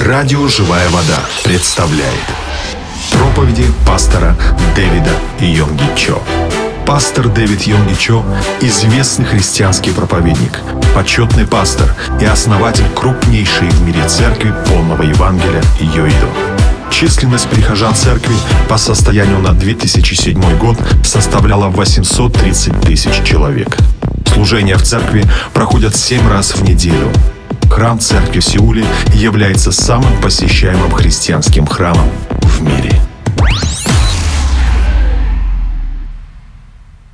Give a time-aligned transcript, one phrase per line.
[0.00, 2.12] Радио «Живая вода» представляет
[3.12, 4.36] проповеди пастора
[4.74, 6.20] Дэвида Йонги Чо.
[6.84, 8.24] Пастор Дэвид Йонги Чо–
[8.60, 10.58] известный христианский проповедник,
[10.92, 16.28] почетный пастор и основатель крупнейшей в мире церкви полного Евангелия Йоиду.
[16.90, 18.34] Численность прихожан церкви
[18.68, 23.76] по состоянию на 2007 год составляла 830 тысяч человек.
[24.26, 27.12] Служения в церкви проходят 7 раз в неделю
[27.71, 28.83] Храм церкви в Сеуле
[29.13, 32.09] является самым посещаемым христианским храмом
[32.41, 32.91] в мире.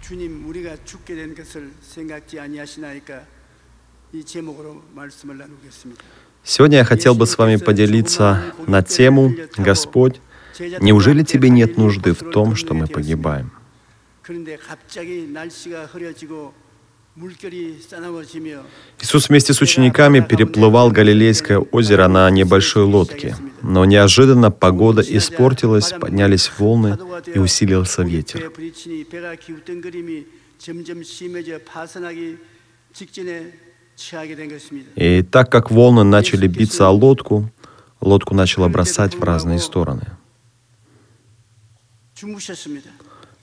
[0.02, 3.24] 주님 우리가 죽게 된 것을 생각지 아니하시나이까
[4.14, 6.04] 이 제목으로 말씀을 나누겠습니다.
[6.44, 10.20] Сегодня я хотел бы с вами поделиться на тему «Господь,
[10.82, 13.52] неужели тебе нет нужды в том, что мы погибаем?»
[19.01, 26.51] Иисус вместе с учениками переплывал Галилейское озеро на небольшой лодке, но неожиданно погода испортилась, поднялись
[26.59, 26.97] волны
[27.35, 28.53] и усилился ветер.
[34.97, 37.51] И так как волны начали биться о лодку,
[38.01, 40.07] лодку начало бросать в разные стороны.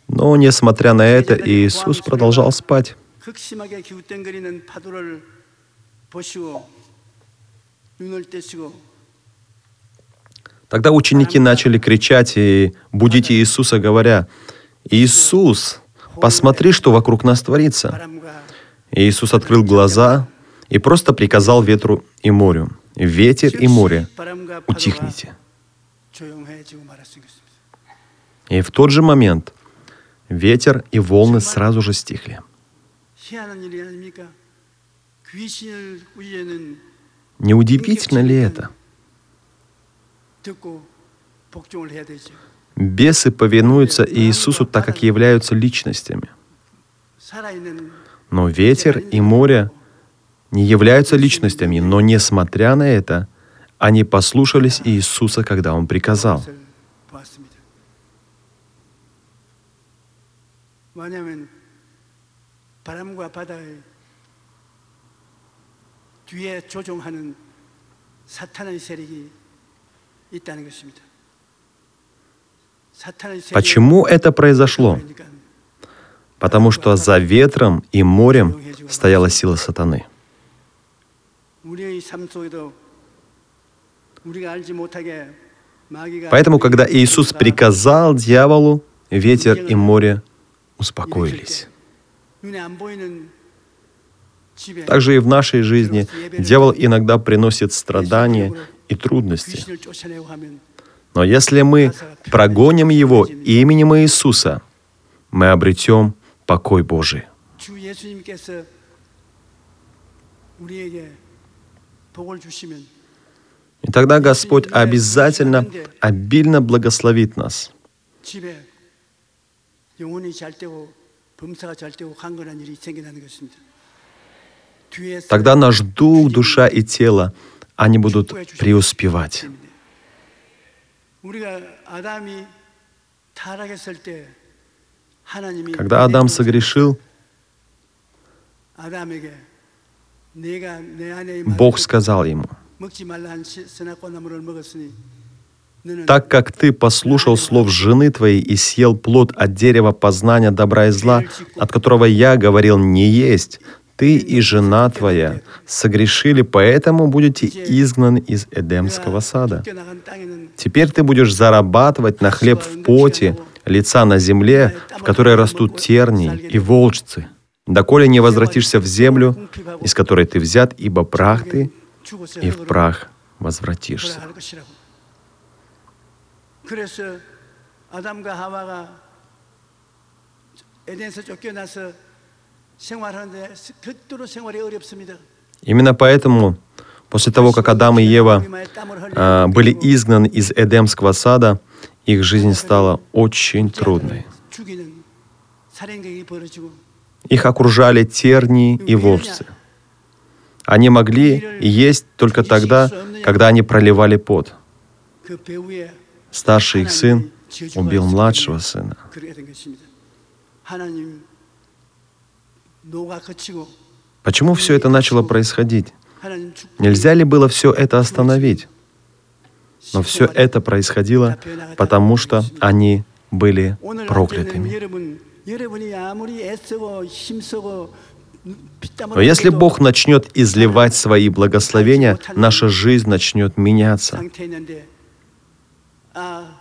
[0.08, 2.96] Но, несмотря на это, Иисус продолжал спать.
[3.25, 5.23] 극심하게 기웃덩거리는 파도를
[6.11, 6.69] 보시고
[7.99, 8.91] 눈을 떼시고
[10.69, 14.29] Тогда ученики начали кричать и будить Иисуса, говоря,
[14.89, 15.81] «Иисус,
[16.21, 17.91] посмотри, что вокруг нас творится».
[17.91, 18.43] 바람과
[18.93, 20.29] И Иисус открыл глаза
[20.69, 25.35] и просто приказал ветру и морю, «Ветер и море, 바람과 파도가 утихните».
[26.13, 27.33] 조용해지고 말았습니다.
[28.51, 29.53] И в тот же момент
[30.29, 32.41] ветер и волны сразу же стихли.
[33.25, 34.29] 희한한 일이 아닙니까?
[35.31, 36.79] 귀신을 우리에는
[37.41, 38.71] Неудивительно ли это?
[40.43, 40.87] 듣고
[41.51, 42.33] 복종을 해야 되죠.
[42.77, 46.29] Бесы повинуются Иисусу, так как являются личностями.
[47.19, 47.91] 살아있는
[48.31, 49.71] Но ветер и море
[50.51, 53.29] не являются личностями, но несмотря на это,
[53.79, 56.39] они послушались Иисуса, когда Он приказал.
[56.39, 56.57] 것을
[57.11, 57.57] 보았습니다.
[60.95, 61.49] 왜냐하면
[62.85, 63.83] 바람과 바다의
[66.27, 67.35] 뒤에 조종하는
[68.27, 69.31] 사탄의 세력이
[70.33, 71.01] 있다는 것입니다.
[72.93, 74.97] 사탄의 세력이 Почему это произошло?
[74.97, 75.25] 그러니까
[76.39, 78.57] Потому что за ветром и морем
[78.89, 80.07] стояла сила сатаны.
[81.65, 82.73] 우리의 삶 속에도
[84.25, 85.29] 우리가 알지 못하게
[85.89, 90.23] 마귀가 Поэтому, когда Иисус приказал дьяволу, ветер и море
[90.79, 91.69] успокоились.
[94.88, 96.08] Также и в нашей жизни
[96.38, 98.54] дьявол иногда приносит страдания
[98.88, 99.66] и трудности.
[101.14, 101.94] Но если мы
[102.32, 104.62] прогоним его именем Иисуса,
[105.32, 106.14] мы обретем
[106.46, 107.24] покой Божий.
[113.82, 115.68] И тогда Господь обязательно
[116.00, 117.72] обильно благословит нас.
[125.30, 127.34] Тогда наш дух, душа и тело,
[127.76, 129.46] они будут преуспевать.
[135.78, 136.98] Когда Адам согрешил,
[141.58, 142.46] Бог сказал ему,
[146.08, 150.92] так как ты послушал слов жены твоей и съел плод от дерева познания добра и
[150.92, 151.24] зла,
[151.58, 153.60] от которого я говорил не есть,
[153.96, 159.64] ты и жена твоя согрешили, поэтому будете изгнаны из Эдемского сада.
[160.58, 166.38] Теперь ты будешь зарабатывать на хлеб в поте, лица на земле, в которой растут тернии
[166.38, 167.28] и волчцы,
[167.68, 169.36] доколе не возвратишься в землю,
[169.82, 171.72] из которой ты взят, ибо прах ты,
[172.42, 173.08] и в прах
[173.40, 174.20] возвратишься.
[176.65, 177.21] 돌아갈 것이라고.
[177.21, 177.21] 그래서
[177.91, 179.01] 아담과 하와가
[180.87, 181.93] 에덴에서 쫓겨나서
[182.79, 185.17] 생활하는데 극도로 생활이 어렵습니다.
[185.63, 186.57] Именно поэтому,
[187.11, 188.43] после того, как Адам и Ева
[189.15, 191.61] а, были изгнаны из Эдемского сада,
[192.07, 194.25] их жизнь стала очень трудной.
[194.51, 195.03] 죽이는
[195.73, 196.71] 살인극이 벌어지고
[197.29, 199.45] Их окружали тернии и волчцы.
[200.65, 202.91] Они могли есть только тогда,
[203.23, 204.55] когда они проливали пот.
[206.36, 207.32] Старший их сын
[207.76, 208.98] убил младшего сына.
[214.22, 215.94] Почему все это начало происходить?
[216.78, 218.68] Нельзя ли было все это остановить?
[219.94, 221.38] Но все это происходило,
[221.78, 224.70] потому что они были проклятыми.
[229.00, 234.20] Но если Бог начнет изливать свои благословения, наша жизнь начнет меняться.
[236.15, 236.57] 상태에 있는데 아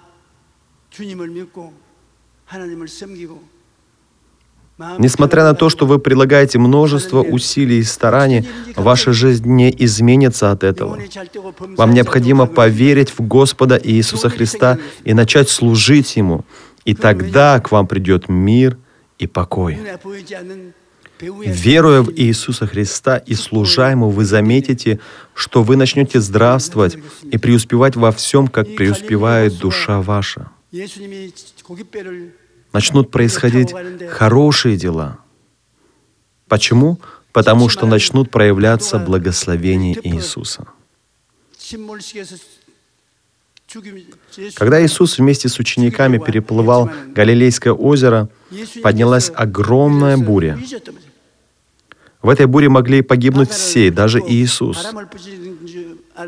[0.89, 1.73] 주님을 믿고
[2.45, 3.59] 하나님을 섬기고
[4.77, 10.51] 마음 Несмотря на то, что вы прилагаете множество усилий и стараний, ваша жизнь не изменится
[10.51, 10.95] от этого.
[10.95, 16.15] 영혼이 잘 되고 범사에 Вам необходимо 잘 поверить в Господа Иисуса Христа и начать служить
[16.15, 16.45] Ему.
[16.85, 18.77] И тогда к вам придет мир
[19.17, 19.77] и покой.
[21.46, 25.00] Веруя в Иисуса Христа и служа Ему, вы заметите,
[25.34, 26.98] что вы начнете здравствовать
[27.30, 30.50] и преуспевать во всем, как преуспевает душа ваша.
[32.72, 33.72] Начнут происходить
[34.10, 35.18] хорошие дела.
[36.48, 36.98] Почему?
[37.32, 40.66] Потому что начнут проявляться благословения Иисуса.
[44.54, 48.28] Когда Иисус вместе с учениками переплывал Галилейское озеро,
[48.82, 50.58] поднялась огромная буря.
[52.24, 54.88] В этой буре могли погибнуть все, даже Иисус.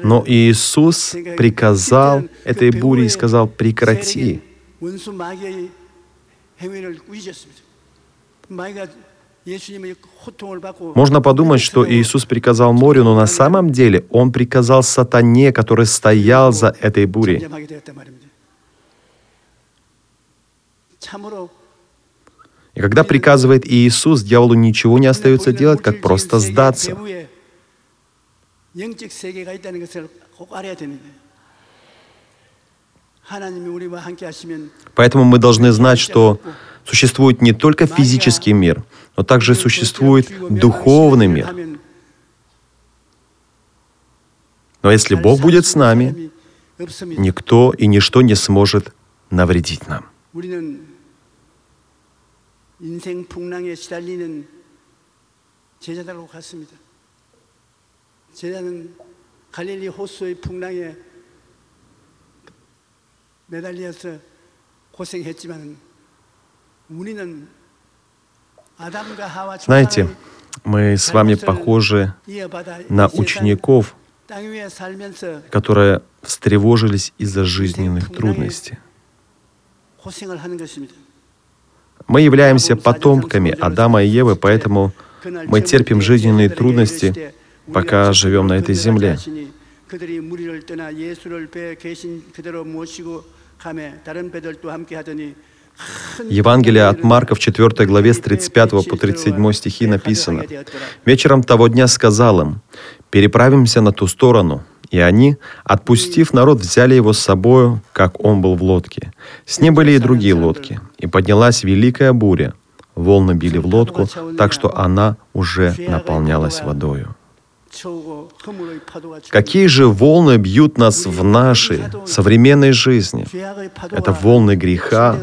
[0.02, 4.42] Но Иисус приказал этой буре и сказал, прекрати.
[10.94, 16.52] Можно подумать, что Иисус приказал морю, но на самом деле Он приказал сатане, который стоял
[16.52, 17.48] за этой бурей.
[22.76, 26.94] И когда приказывает Иисус, дьяволу ничего не остается делать, как просто сдаться.
[34.94, 36.38] Поэтому мы должны знать, что
[36.84, 38.84] существует не только физический мир,
[39.16, 41.48] но также существует духовный мир.
[44.82, 46.30] Но если Бог будет с нами,
[46.78, 48.92] никто и ничто не сможет
[49.30, 50.04] навредить нам.
[52.79, 54.47] 우리는 인생 풍랑에 시달리는
[55.79, 56.75] 제자들과 같습니다.
[58.33, 58.95] 제자는
[59.51, 60.95] 갈릴리 호수의 풍랑에
[63.47, 64.17] 매달려서
[64.91, 65.77] 고생했지만
[66.89, 67.47] 우리는
[68.77, 70.31] 아담과 하와 Знаете, 조상의
[70.63, 73.95] мы с вами похожи 이어받아 이 на 세상 учеников,
[74.27, 78.77] 땅 위에 살면서 которые встревожились из-за жизненных трудностей.
[82.06, 84.92] Мы являемся потомками Адама и Евы, поэтому
[85.24, 87.32] мы терпим жизненные трудности,
[87.72, 89.18] пока живем на этой земле.
[96.28, 100.44] Евангелие от Марка в 4 главе с 35 по 37 стихи написано
[101.04, 102.60] «Вечером того дня сказал им,
[103.10, 104.62] переправимся на ту сторону».
[104.90, 109.12] И они, отпустив народ, взяли его с собою, как он был в лодке.
[109.44, 110.80] С ним были и другие лодки.
[110.98, 112.54] И поднялась великая буря.
[112.94, 114.08] Волны били в лодку,
[114.38, 117.14] так что она уже наполнялась водою.
[119.28, 123.26] Какие же волны бьют нас в нашей современной жизни?
[123.90, 125.16] Это волны греха,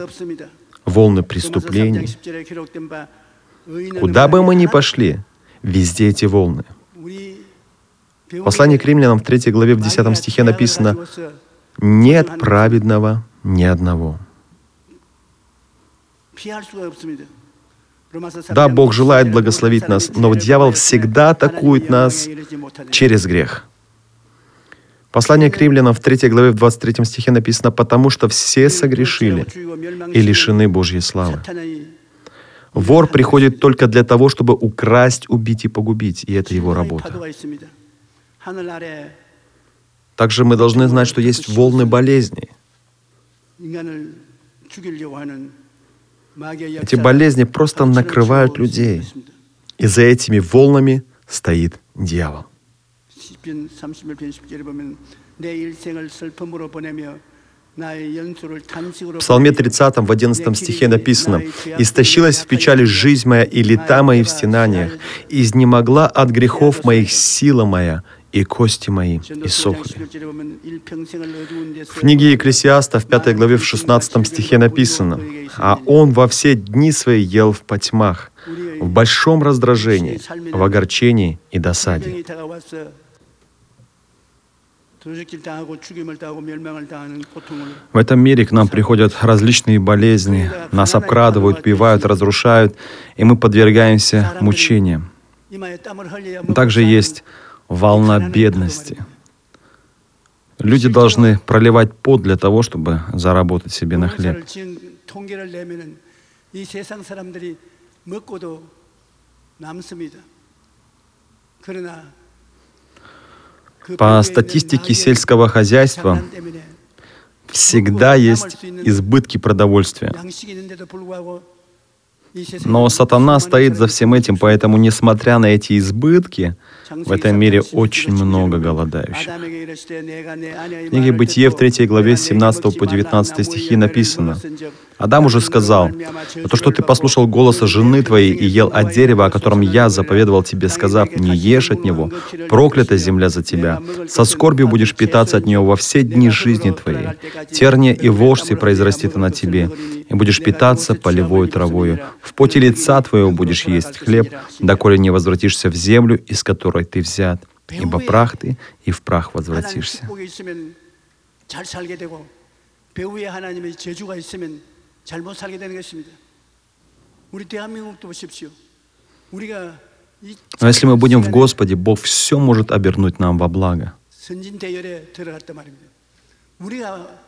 [0.86, 2.16] волны преступлений.
[4.00, 5.20] Куда бы мы ни пошли,
[5.64, 6.64] везде эти волны–
[8.44, 10.98] Послание к римлянам в 3 главе в 10 стихе написано
[11.80, 14.20] «Нет праведного ни одного».
[18.50, 22.30] Да, Бог желает благословить нас, но дьявол всегда атакует нас
[22.92, 23.66] через грех.
[25.12, 29.46] Послание к римлянам в 3 главе в 23 стихе написано «Потому что все согрешили
[30.12, 31.40] и лишены Божьей славы».
[32.74, 37.14] Вор приходит только для того, чтобы украсть, убить и погубить, и это его работа.
[40.16, 42.50] Также мы должны знать, что есть волны болезней.
[46.82, 49.04] Эти болезни просто накрывают людей.
[49.78, 52.46] И за этими волнами стоит дьявол.
[57.76, 61.42] В Псалме 30, в 11 стихе написано,
[61.80, 64.98] «Истощилась в печали жизнь моя и лета мои в стенаниях,
[65.30, 70.08] изнемогла от грехов моих сила моя, и кости мои иссохли».
[71.86, 75.20] В книге Екклесиаста в 5 главе в 16 стихе написано
[75.58, 78.32] «А он во все дни свои ел в потьмах,
[78.82, 80.20] в большом раздражении,
[80.52, 82.26] в огорчении и досаде».
[87.94, 92.78] В этом мире к нам приходят различные болезни, нас обкрадывают, пивают, разрушают,
[93.18, 95.12] и мы подвергаемся мучениям.
[96.56, 97.24] Также есть
[97.74, 98.98] волна бедности.
[100.60, 104.46] Люди должны проливать пот для того, чтобы заработать себе на хлеб.
[113.98, 116.22] По статистике сельского хозяйства
[117.48, 120.14] всегда есть избытки продовольствия.
[122.66, 126.56] Но сатана стоит за всем этим, поэтому, несмотря на эти избытки,
[126.96, 129.30] в этом мире очень много голодающих.
[130.88, 134.38] В книге Бытие в 3 главе 17 по 19 стихи написано,
[134.98, 135.90] «Адам уже сказал,
[136.36, 139.90] «Но то, что ты послушал голоса жены твоей и ел от дерева, о котором я
[139.90, 142.12] заповедовал тебе, сказав, не ешь от него,
[142.50, 147.10] проклята земля за тебя, со скорбью будешь питаться от нее во все дни жизни твоей,
[147.52, 149.70] терния и вождь произрастет она тебе,
[150.10, 155.70] и будешь питаться полевой травою, в поте лица твоего будешь есть хлеб, доколе не возвратишься
[155.70, 157.41] в землю, из которой ты взят.
[157.71, 160.07] Ибо прах ты, и в прах 하나님 возвратишься».
[160.07, 160.75] 축복이 있으면
[161.47, 162.27] 잘 살게 되고
[162.95, 164.63] 배후에 하나님의 재주가 있으면
[165.05, 166.11] 잘못 살게 되는 것입니다.
[167.31, 168.49] 우리 대한민국도 보십시오.
[169.31, 169.79] 우리가
[170.23, 173.93] 이 Но если мы будем в Господе, Бог все может обернуть нам во благо.
[174.11, 175.87] 선진 대열에 들어갔단 말입니다.
[176.59, 177.21] 우리가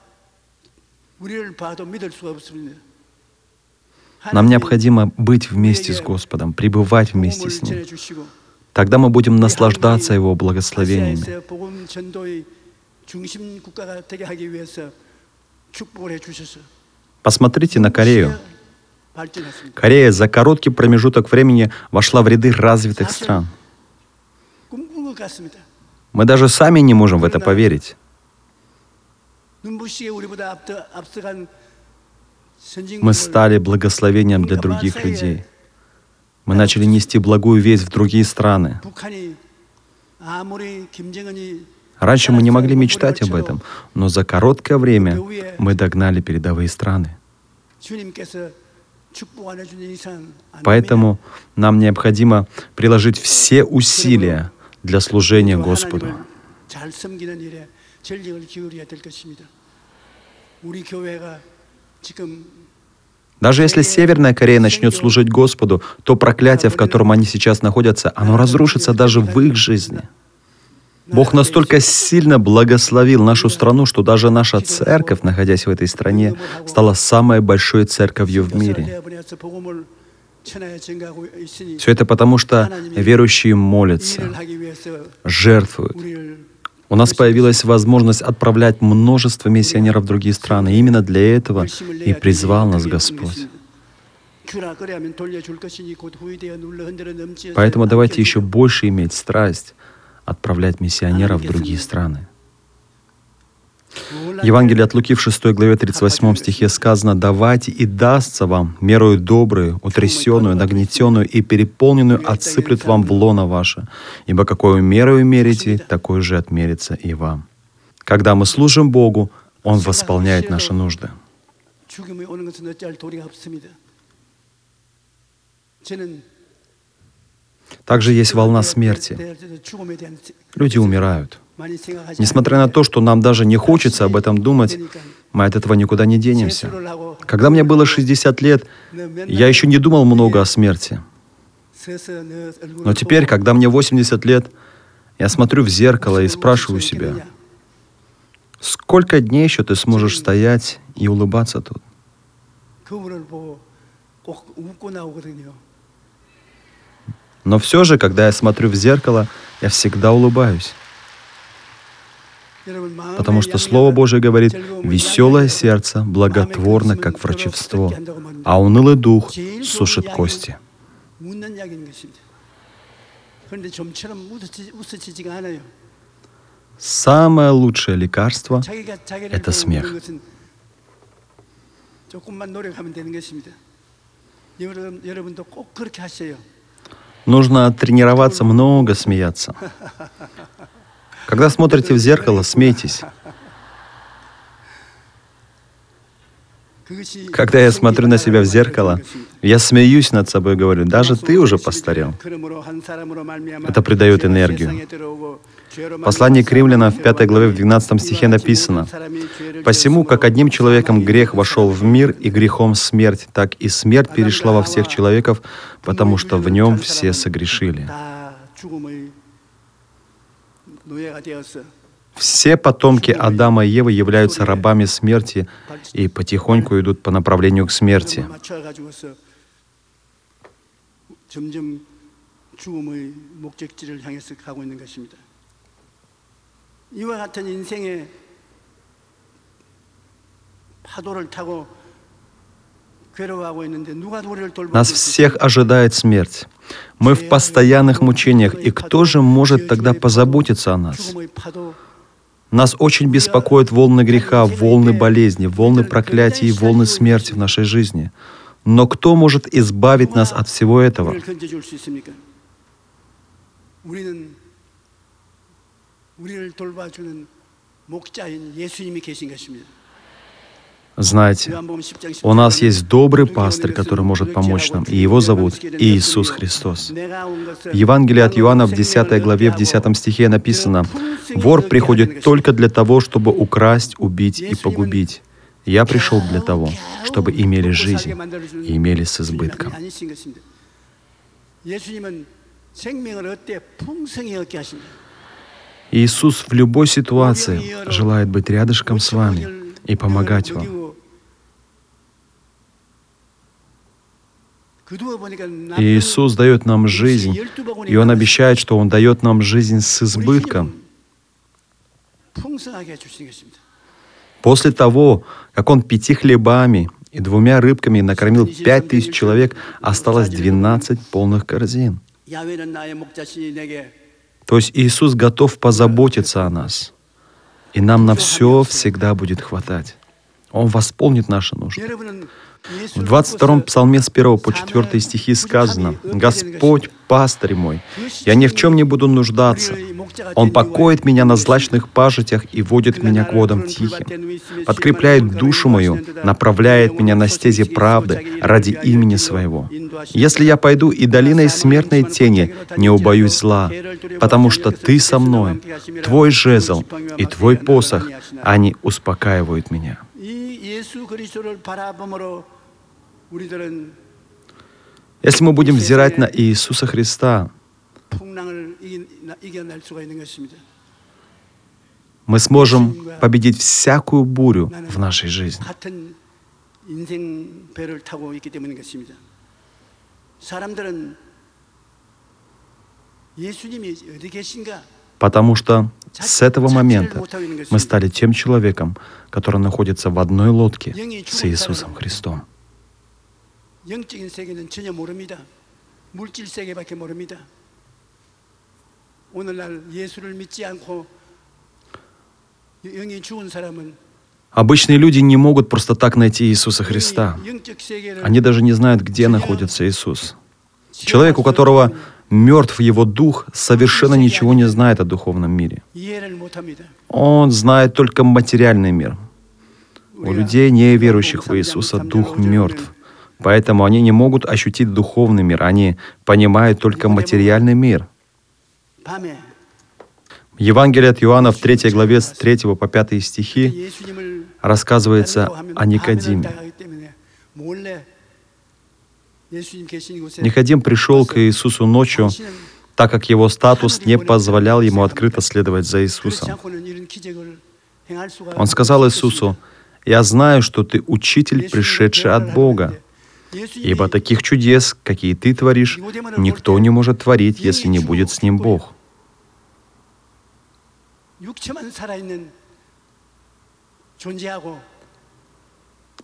[1.21, 2.77] 우리를 봐도 믿을 수가 없습니다.
[4.33, 7.87] Нам необходимо быть вместе с Господом, пребывать вместе с Ним.
[8.76, 11.42] Тогда мы будем наслаждаться Его благословениями.
[17.24, 18.38] Посмотрите на Корею.
[19.74, 23.48] Корея за короткий промежуток времени вошла в ряды развитых стран.
[26.12, 27.96] Мы даже сами не можем в это поверить.
[33.02, 35.46] Мы стали благословением для других людей.
[36.47, 38.81] Мы начали нести благую весть в другие страны.
[38.83, 39.37] 북한이
[40.19, 41.67] 아무리 김정은이
[42.01, 43.61] Раньше мы не могли мечтать об этом,
[43.95, 45.17] но за короткое время
[45.59, 47.17] мы догнали передовые страны.
[47.79, 48.51] 주님께서
[49.13, 51.19] 축복 안 해주는 이상 안 Поэтому
[51.57, 54.51] нам необходимо приложить все усилия
[54.83, 55.71] для служения 됩니다.
[55.71, 56.07] Господу.
[56.07, 56.25] 하나님을
[56.69, 57.69] 잘 섬기는 일에
[58.03, 59.45] 전력을 기울여야 될 것입니다.
[60.63, 61.41] 우리 교회가
[62.01, 62.45] 지금
[63.42, 68.38] даже если Северная Корея начнет служить Господу, то проклятие, в котором они сейчас находятся, оно
[68.38, 70.02] разрушится даже в их жизни.
[71.08, 76.34] Бог настолько сильно благословил нашу страну, что даже наша церковь, находясь в этой стране,
[76.66, 79.02] стала самой большой церковью в мире.
[80.44, 84.32] Все это потому, что верующие молятся,
[85.24, 85.98] жертвуют,
[86.88, 90.78] у нас появилась возможность отправлять множество миссионеров в другие страны.
[90.78, 91.66] Именно для этого
[92.06, 93.48] и призвал нас Господь.
[97.56, 99.74] Поэтому давайте еще больше иметь страсть
[100.26, 102.28] отправлять миссионеров в другие страны.
[104.44, 109.80] Евангелие от Луки в 6 главе 38 стихе сказано «Давайте и дастся вам мерою добрую,
[109.82, 113.88] утрясенную, нагнетенную и переполненную отсыплют вам в лоно ваше,
[114.28, 117.48] ибо какую мерою мерите, такой же отмерится и вам».
[118.00, 119.30] Когда мы служим Богу,
[119.64, 121.10] Он восполняет наши нужды.
[127.86, 129.18] Также есть волна смерти.
[130.56, 131.40] Люди умирают.
[131.58, 134.78] Несмотря на то, что нам даже не хочется об этом думать,
[135.32, 136.70] мы от этого никуда не денемся.
[137.22, 141.02] Когда мне было 60 лет, я еще не думал много о смерти.
[141.88, 144.52] Но теперь, когда мне 80 лет,
[145.18, 147.14] я смотрю в зеркало и спрашиваю себя,
[148.60, 151.78] сколько дней еще ты сможешь стоять и улыбаться тут?
[157.44, 159.28] Но все же, когда я смотрю в зеркало,
[159.62, 160.74] я всегда улыбаюсь.
[163.18, 167.92] Потому что Слово Божие говорит, веселое сердце благотворно, как врачевство,
[168.44, 169.32] а унылый дух
[169.64, 170.58] сушит кости.
[176.78, 178.62] Самое лучшее лекарство—
[179.10, 179.94] это смех.
[187.26, 189.56] Нужно тренироваться много смеяться.
[191.26, 193.02] Когда смотрите в зеркало, смейтесь.
[197.32, 199.02] Когда я смотрю на себя в зеркало,
[199.42, 202.14] я смеюсь над собой, и говорю, даже ты уже постарел.
[203.68, 204.88] Это придает энергию.
[206.04, 208.88] Послание к римлянам в 5 главе в 12 стихе написано,
[209.64, 214.52] «Посему, как одним человеком грех вошел в мир, и грехом смерть, так и смерть перешла
[214.52, 215.42] во всех человеков,
[215.82, 217.90] потому что в нем все согрешили».
[220.95, 221.63] 노예가 되어서
[222.17, 225.49] Все потомки Адама и Евы являются рабами смерти
[225.95, 228.21] и потихоньку идут по направлению к смерти.
[228.21, 229.15] 맞춰 가지고서
[231.29, 231.87] 점점
[232.59, 235.17] 죽음의 목적지를 향해서 가고 있는 것입니다.
[236.93, 238.09] 이와 같은 인생의
[240.83, 241.67] 파도를 타고
[243.15, 246.47] 괴로워하고 있는데 누가 우리를 Нас 돌보고 всех ожидает смерть.
[246.99, 250.99] Мы в постоянных мучениях, и кто же может тогда позаботиться о нас?
[250.99, 251.75] 죽음의 파도
[252.51, 258.11] Нас очень беспокоят волны греха, волны болезни, волны проклятий и волны смерти в нашей жизни.
[258.65, 261.11] Но кто может избавить нас от всего этого?
[261.11, 262.13] 우리를 건져줄 수 있습니까?
[263.85, 264.35] 우리는
[266.19, 267.27] 우리를 돌봐주는
[267.87, 269.67] 목자인 예수님이 계신 것입니다.
[270.98, 271.58] знаете,
[272.24, 276.92] у нас есть добрый пастырь, который может помочь нам, и его зовут Иисус Христос.
[276.92, 280.86] В Евангелии от Иоанна в 10 главе, в 10 стихе написано,
[281.36, 285.22] «Вор приходит только для того, чтобы украсть, убить и погубить.
[285.66, 286.70] Я пришел для того,
[287.04, 288.14] чтобы имели жизнь
[288.66, 289.74] и имели с избытком».
[295.92, 300.85] Иисус в любой ситуации желает быть рядышком с вами и помогать вам.
[304.92, 307.36] И Иисус дает нам жизнь,
[307.88, 310.76] и Он обещает, что Он дает нам жизнь с избытком.
[314.42, 315.24] После того,
[315.54, 322.00] как Он пяти хлебами и двумя рыбками накормил пять тысяч человек, осталось двенадцать полных корзин.
[324.46, 326.94] То есть Иисус готов позаботиться о нас,
[327.74, 329.98] и нам на все всегда будет хватать.
[330.52, 331.82] Он восполнит наши нужды.
[332.96, 337.82] В 22-м псалме с 1 по 4 стихи сказано, «Господь, пастырь мой,
[338.26, 339.76] я ни в чем не буду нуждаться.
[340.34, 344.40] Он покоит меня на злачных пажитях и водит меня к водам тихим.
[344.66, 349.70] Подкрепляет душу мою, направляет меня на стези правды ради имени своего.
[350.10, 353.70] Если я пойду и долиной смертной тени, не убоюсь зла,
[354.20, 355.62] потому что ты со мной,
[356.04, 356.84] твой жезл
[357.18, 358.10] и твой посох,
[358.42, 360.00] они успокаивают меня».
[365.24, 367.50] Если мы будем взирать на Иисуса Христа,
[372.28, 375.66] мы сможем победить всякую бурю в нашей жизни.
[385.20, 387.24] Потому что с этого момента
[387.70, 388.96] мы стали тем человеком,
[389.30, 390.94] который находится в одной лодке
[391.28, 392.46] с Иисусом Христом.
[393.89, 395.39] 영적인 세계는 전혀 모릅니다.
[396.13, 397.39] 물질 세계밖에 모릅니다.
[399.33, 401.07] 오늘날 예수를 믿지 않고
[402.85, 403.95] 영이 죽은 사람은
[404.53, 407.39] Обычные люди не могут просто так найти Иисуса Христа.
[407.47, 410.35] 영적 세계를 Они даже не знают, где находится Иисус.
[410.93, 411.93] Человек, у которого
[412.31, 415.83] мертв его дух, совершенно ничего не знает о духовном мире.
[415.95, 416.83] 이해를 못합니다.
[417.09, 419.17] Он знает только материальный мир.
[420.17, 422.93] У людей, не верующих в Иисуса, дух мертв.
[423.40, 428.08] Поэтому они не могут ощутить духовный мир, они понимают только материальный мир.
[430.58, 433.92] Евангелие от Иоанна в 3 главе с 3 по 5 стихи
[434.62, 436.50] рассказывается о Никодиме.
[439.52, 442.30] Никодим пришел к Иисусу ночью,
[442.96, 446.58] так как его статус не позволял ему открыто следовать за Иисусом.
[448.56, 449.58] Он сказал Иисусу,
[450.06, 453.00] «Я знаю, что ты учитель, пришедший от Бога.
[453.76, 455.98] Ибо таких чудес, какие ты творишь,
[456.38, 458.94] никто не может творить, если не будет с ним Бог.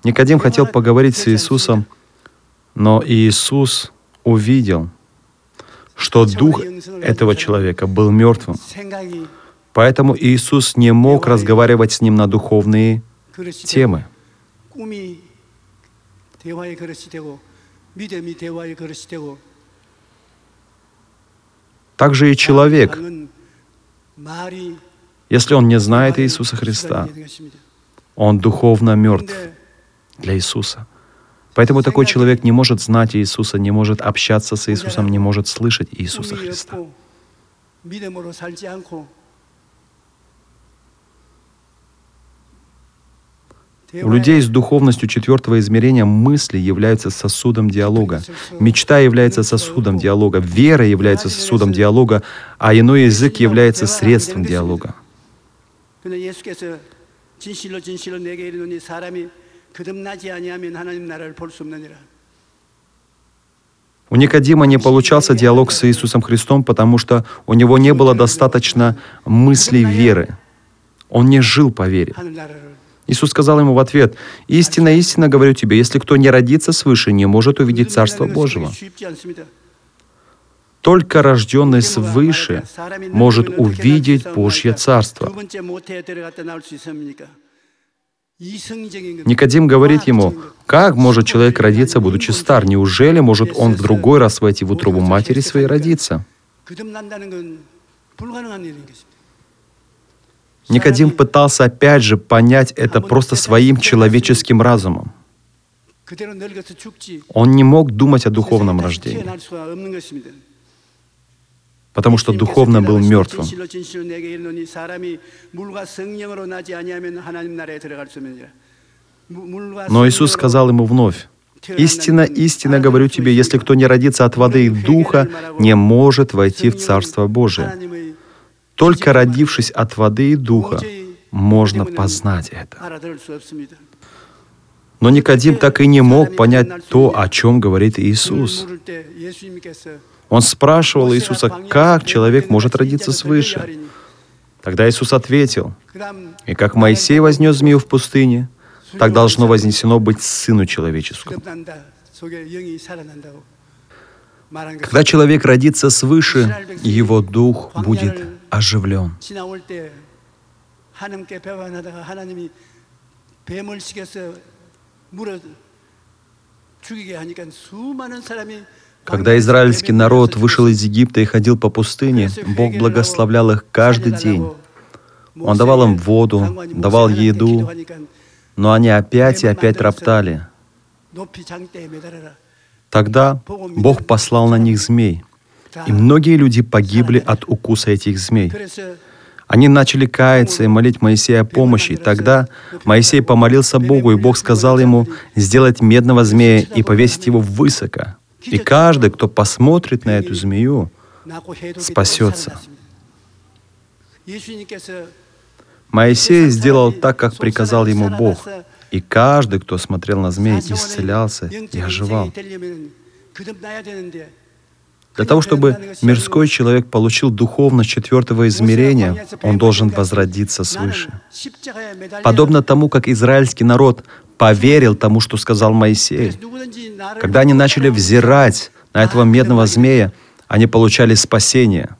[0.03, 1.85] Никодим хотел поговорить с Иисусом,
[2.75, 3.91] но Иисус
[4.23, 4.89] увидел,
[5.95, 6.61] что дух
[7.01, 8.57] этого человека был мертвым.
[9.73, 13.03] Поэтому Иисус не мог разговаривать с ним на духовные
[13.63, 14.05] темы.
[16.40, 17.40] 꿈이 대화의 그릇이 되고
[17.94, 19.38] 믿음이 대화의 그릇이 되고
[21.96, 23.30] Также и человек, 방은
[24.16, 24.76] 말이
[25.30, 27.58] если он не знает Иисуса Христа, 되는 것입니다.
[28.14, 29.54] он духовно мертв 근데
[30.18, 30.86] для Иисуса.
[31.54, 35.88] Поэтому такой человек не может знать Иисуса, не может общаться с Иисусом, не может слышать
[35.92, 36.76] Иисуса 꿈이 Христа.
[43.93, 48.21] У людей с духовностью четвертого измерения мысли являются сосудом диалога.
[48.59, 50.39] Мечта является сосудом диалога.
[50.39, 52.23] Вера является сосудом диалога,
[52.57, 54.95] а иной язык является средством диалога.
[64.09, 68.97] У Никодима не получался диалог с Иисусом Христом, потому что у него не было достаточно
[69.25, 70.37] мыслей веры.
[71.09, 72.13] Он не жил по вере.
[73.11, 74.15] Иисус сказал ему в ответ,
[74.47, 78.71] «Истина, истина, говорю тебе, если кто не родится свыше, не может увидеть Царство Божьего».
[80.79, 82.63] Только рожденный свыше
[83.11, 85.29] может увидеть Божье Царство.
[88.39, 90.33] Никодим говорит ему,
[90.65, 92.65] как может человек родиться, будучи стар?
[92.65, 96.25] Неужели может он в другой раз войти в утробу матери своей родиться?
[100.69, 105.11] Никодим пытался опять же понять это просто своим человеческим разумом.
[107.33, 109.25] Он не мог думать о духовном рождении,
[111.93, 113.47] потому что духовно был мертвым.
[119.89, 121.27] Но Иисус сказал ему вновь,
[121.77, 126.69] «Истина, истина говорю тебе, если кто не родится от воды и духа, не может войти
[126.69, 128.10] в Царство Божие».
[128.81, 130.79] Только родившись от воды и духа,
[131.29, 132.99] можно познать это.
[134.99, 138.65] Но Никодим так и не мог понять то, о чем говорит Иисус.
[140.29, 143.77] Он спрашивал Иисуса, как человек может родиться свыше.
[144.63, 145.75] Тогда Иисус ответил,
[146.47, 148.49] «И как Моисей вознес змею в пустыне,
[148.97, 151.39] так должно вознесено быть Сыну Человеческому».
[154.49, 159.15] Когда человек родится свыше, его дух будет оживлен.
[169.03, 174.47] Когда израильский народ вышел из Египта и ходил по пустыне, Бог благословлял их каждый день.
[175.39, 177.71] Он давал им воду, давал еду,
[178.55, 180.45] но они опять и опять роптали.
[182.89, 185.23] Тогда Бог послал на них змей—
[185.87, 188.51] и многие люди погибли от укуса этих змей.
[189.47, 191.97] Они начали каяться и молить Моисея о помощи.
[191.97, 192.47] Тогда
[192.85, 198.15] Моисей помолился Богу, и Бог сказал ему сделать медного змея и повесить его высоко.
[198.43, 200.89] И каждый, кто посмотрит на эту змею,
[201.77, 202.59] спасется.
[205.89, 208.47] Моисей сделал так, как приказал ему Бог.
[208.91, 212.31] И каждый, кто смотрел на змей, исцелялся и оживал.
[215.15, 221.09] Для того, чтобы мирской человек получил духовность четвертого измерения, он должен возродиться свыше.
[222.23, 224.05] Подобно тому, как израильский народ
[224.37, 226.33] поверил тому, что сказал Моисей.
[227.19, 230.13] Когда они начали взирать на этого медного змея,
[230.47, 231.95] они получали спасение.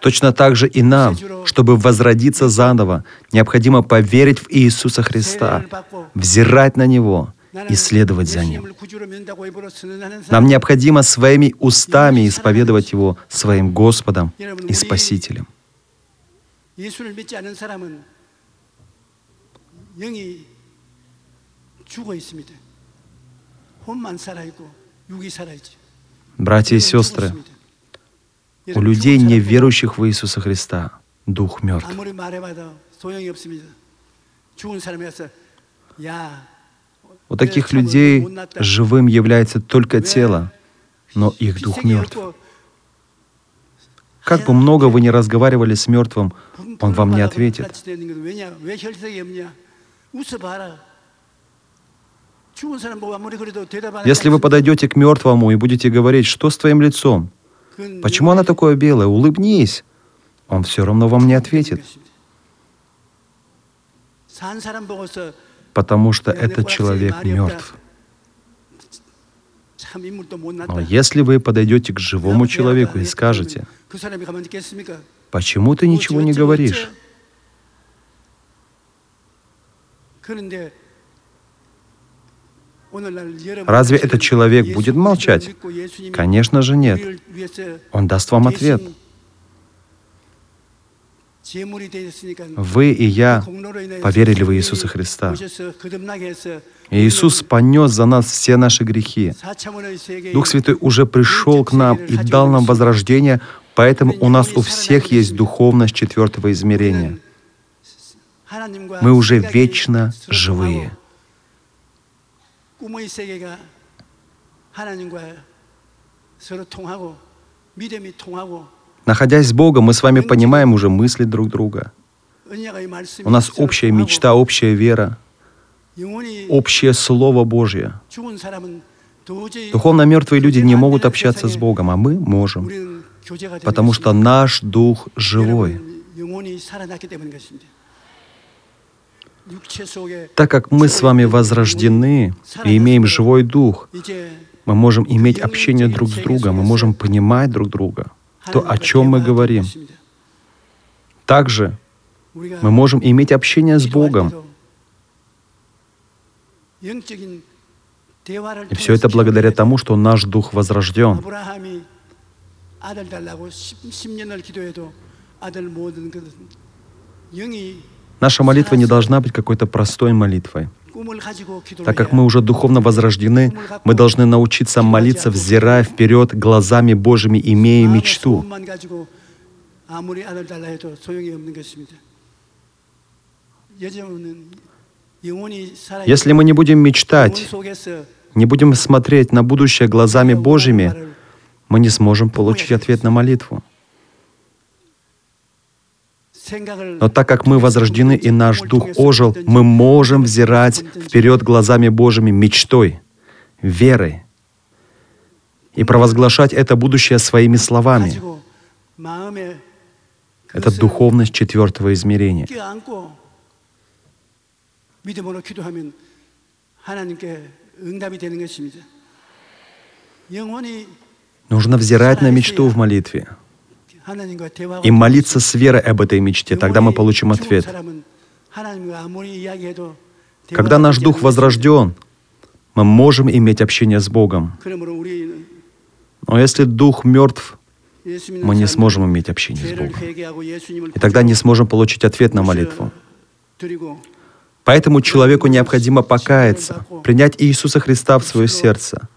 [0.00, 5.64] Точно так же и нам, чтобы возродиться заново, необходимо поверить в Иисуса Христа,
[6.14, 8.74] взирать на Него и следовать за Ним.
[10.30, 14.32] Нам необходимо своими устами исповедовать Его своим Господом
[14.68, 15.46] и Спасителем.
[26.38, 27.34] Братья и сестры,
[28.66, 30.92] у людей, не верующих в Иисуса Христа,
[31.26, 31.88] дух мертв.
[37.32, 40.52] У таких людей живым является только тело,
[41.14, 42.18] но их дух мертв.
[44.22, 46.34] Как бы много вы ни разговаривали с мертвым,
[46.78, 47.72] он вам не ответит.
[54.04, 57.30] Если вы подойдете к мертвому и будете говорить, что с твоим лицом?
[58.02, 59.06] Почему она такое белое?
[59.06, 59.84] Улыбнись.
[60.48, 61.82] Он все равно вам не ответит
[65.72, 67.74] потому что этот человек мертв.
[69.94, 73.66] Но если вы подойдете к живому человеку и скажете,
[75.30, 76.88] почему ты ничего не говоришь?
[83.66, 85.54] Разве этот человек будет молчать?
[86.12, 87.20] Конечно же нет.
[87.90, 88.82] Он даст вам ответ.
[92.57, 95.31] Вы и я 공로로 인하여 поверили в 예수님이 Иисуса Христа.
[95.31, 96.59] 오셔서 거듭나게 해서
[96.91, 99.31] И Иисус понес за нас все наши грехи.
[99.31, 103.39] 사차원의 세계에 Дух Святой уже пришел к нам и дал нам возрождение,
[103.75, 107.17] поэтому у нас у всех есть духовность четвертого измерения.
[108.45, 110.91] 하나님과 Мы уже 생각이 вечно 스스로 живые.
[112.79, 113.57] 꿈의 세계가
[114.73, 115.35] 하나님과
[116.39, 117.17] 서로 통하고
[117.75, 118.67] 믿음이 통하고
[119.06, 121.92] Находясь с Богом, мы с вами понимаем уже мысли друг друга.
[123.24, 125.18] У нас общая мечта, общая вера,
[126.48, 127.94] общее Слово Божье.
[129.72, 132.68] Духовно мертвые люди не могут общаться с Богом, а мы можем,
[133.62, 135.80] потому что наш Дух живой.
[140.34, 142.34] Так как мы с вами возрождены
[142.64, 143.88] и имеем живой дух,
[144.64, 148.12] мы можем иметь общение друг с другом, мы можем понимать друг друга
[148.50, 149.64] то о чем мы говорим?
[151.26, 151.76] Также
[152.34, 154.32] мы можем иметь общение с Богом.
[156.80, 161.20] И все это благодаря тому, что наш дух возрожден.
[168.20, 170.68] Наша молитва не должна быть какой-то простой молитвой.
[171.84, 173.52] Так как мы уже духовно возрождены,
[173.84, 178.44] мы должны научиться молиться, взирая вперед глазами Божьими, имея мечту.
[186.06, 187.48] Если мы не будем мечтать,
[188.34, 191.08] не будем смотреть на будущее глазами Божьими,
[191.68, 193.62] мы не сможем получить ответ на молитву.
[196.50, 202.30] Но так как мы возрождены и наш дух ожил, мы можем взирать вперед глазами Божьими
[202.30, 203.00] мечтой,
[203.60, 204.24] верой
[205.74, 208.20] и провозглашать это будущее своими словами.
[210.52, 212.46] Это духовность четвертого измерения.
[221.48, 223.28] Нужно взирать на мечту в молитве
[224.82, 227.66] и молиться с верой об этой мечте, тогда мы получим ответ.
[230.50, 231.94] Когда наш дух возрожден,
[232.74, 234.58] мы можем иметь общение с Богом.
[236.26, 237.58] Но если дух мертв,
[238.04, 240.90] мы не сможем иметь общение с Богом.
[240.94, 242.90] И тогда не сможем получить ответ на молитву.
[244.64, 249.08] Поэтому человеку необходимо покаяться, принять Иисуса Христа в свое сердце,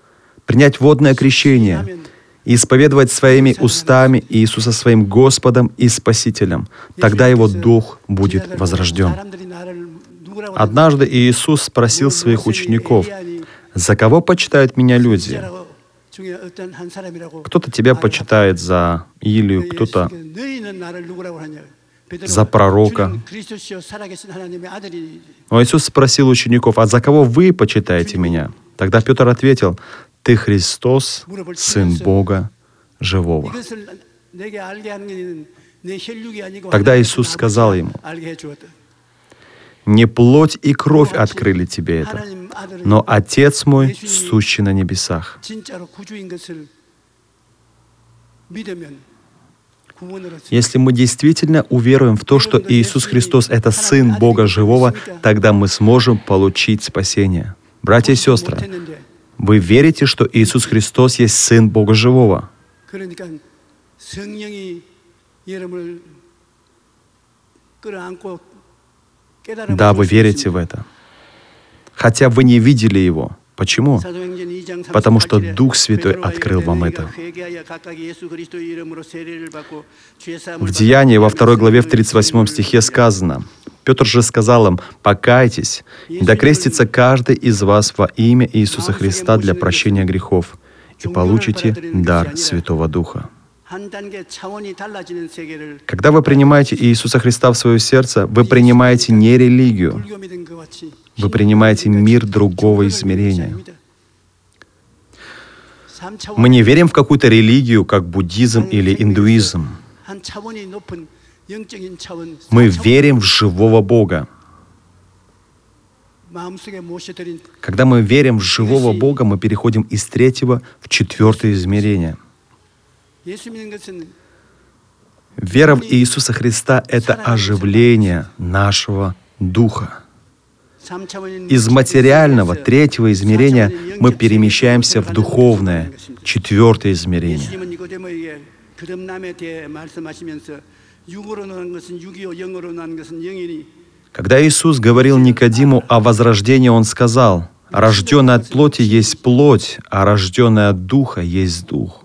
[0.45, 1.99] принять водное крещение—
[2.45, 6.67] и исповедовать своими устами Иисуса своим Господом и Спасителем.
[6.99, 9.11] Тогда его дух будет возрожден.
[10.55, 13.07] Однажды Иисус спросил своих учеников,
[13.73, 15.41] «За кого почитают меня люди?»
[17.43, 20.09] Кто-то тебя почитает за Илию, кто-то
[22.23, 23.19] за пророка.
[25.51, 29.77] Но Иисус спросил учеников, «А за кого вы почитаете меня?» Тогда Петр ответил,
[30.25, 31.23] ты Христос,
[31.55, 32.49] Сын Бога
[32.99, 33.53] Живого.
[36.71, 37.91] Тогда Иисус сказал ему,
[39.85, 42.25] «Не плоть и кровь открыли тебе это,
[42.83, 45.39] но Отец мой, сущий на небесах».
[50.49, 55.67] Если мы действительно уверуем в то, что Иисус Христос— это Сын Бога Живого, тогда мы
[55.67, 57.53] сможем получить спасение.
[57.83, 58.57] Братья и сестры,
[59.37, 62.49] вы верите, что Иисус Христос есть Сын Бога Живого.
[69.67, 70.85] Да, вы верите в это.
[71.93, 73.37] Хотя вы не видели Его.
[73.55, 74.01] Почему?
[74.91, 77.09] Потому что Дух Святой открыл вам это.
[80.59, 83.43] В Деянии во второй главе в 38 стихе сказано,
[83.83, 89.53] Петр же сказал им, «Покайтесь, и докрестится каждый из вас во имя Иисуса Христа для
[89.53, 90.57] прощения грехов,
[90.99, 93.29] и получите дар Святого Духа».
[95.85, 100.03] Когда вы принимаете Иисуса Христа в свое сердце, вы принимаете не религию,
[101.17, 103.57] вы принимаете мир другого измерения.
[106.37, 109.67] Мы не верим в какую-то религию, как буддизм или индуизм.
[112.49, 114.27] Мы верим в живого Бога.
[117.61, 122.17] Когда мы верим в живого Бога, мы переходим из третьего в четвертое измерение—
[125.37, 130.03] Вера в Иисуса Христа— это оживление нашего духа.
[131.49, 135.91] Из материального третьего измерения мы перемещаемся в духовное
[136.23, 137.49] четвертое измерение.
[144.11, 150.69] Когда Иисус говорил Никодиму о возрождении, Он сказал, «Рожденное от плоти есть плоть, а рожденное
[150.69, 152.04] от духа есть дух».